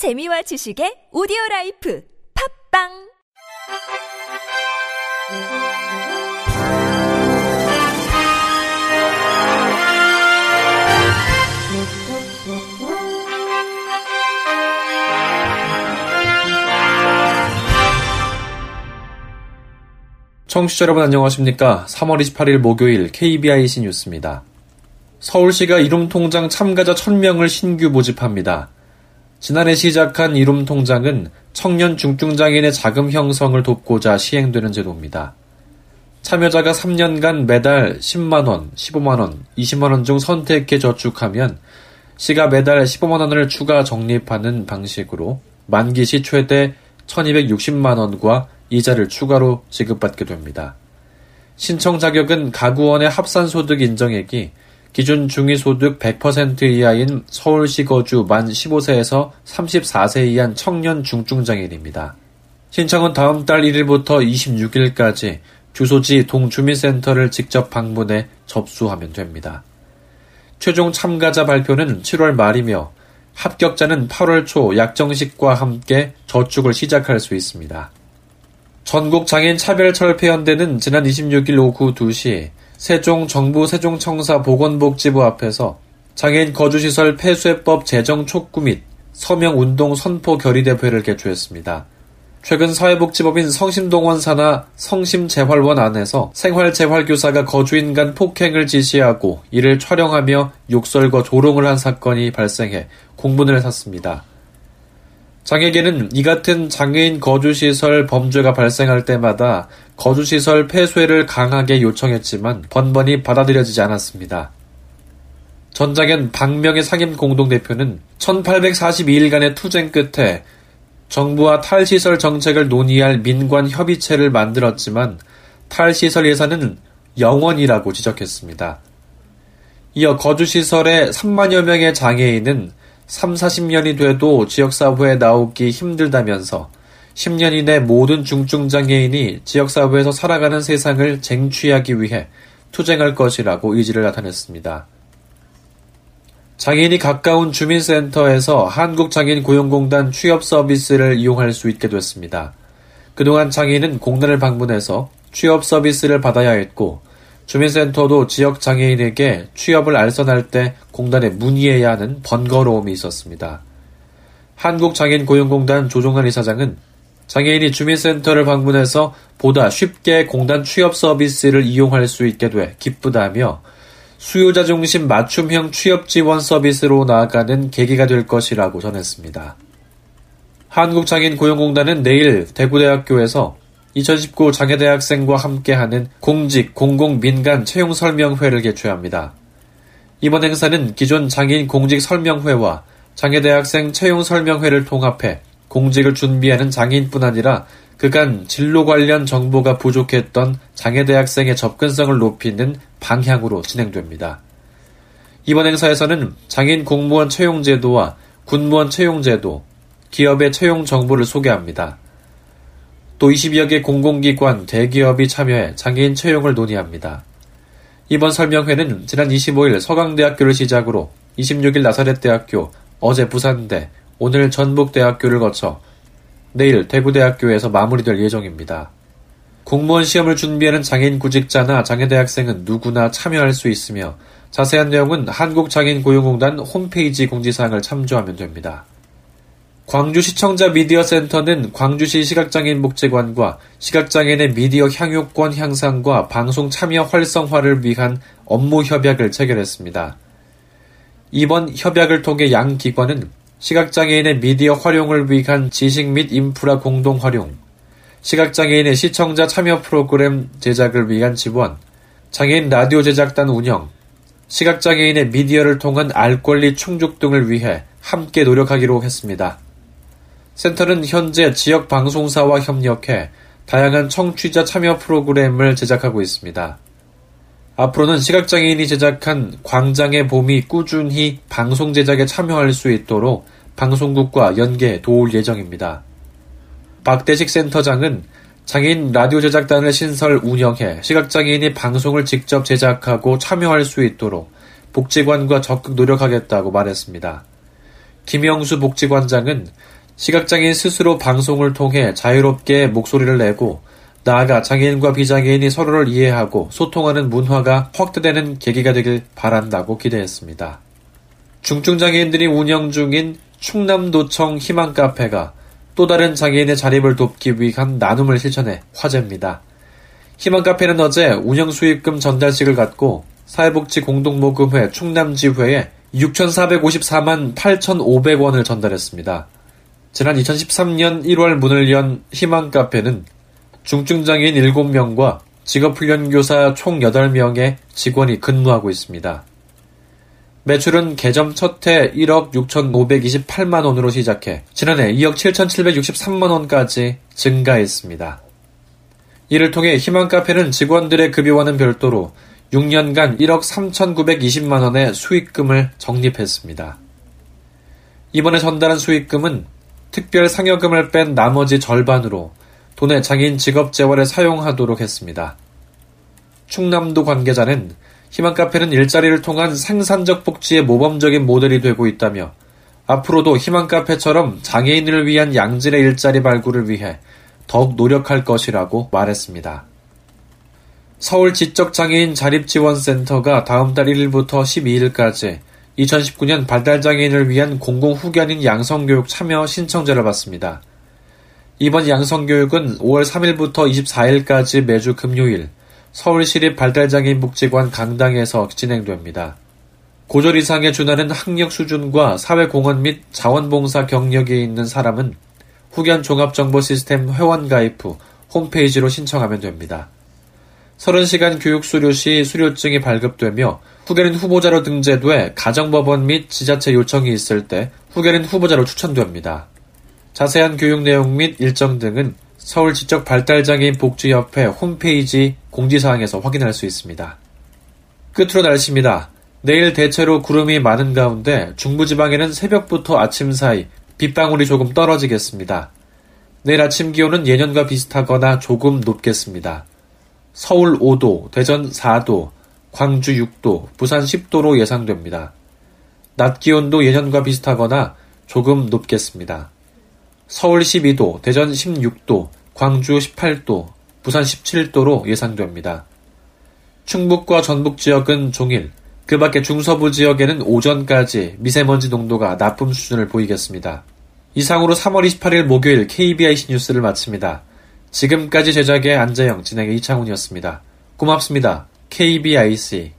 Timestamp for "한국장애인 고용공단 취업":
148.66-150.44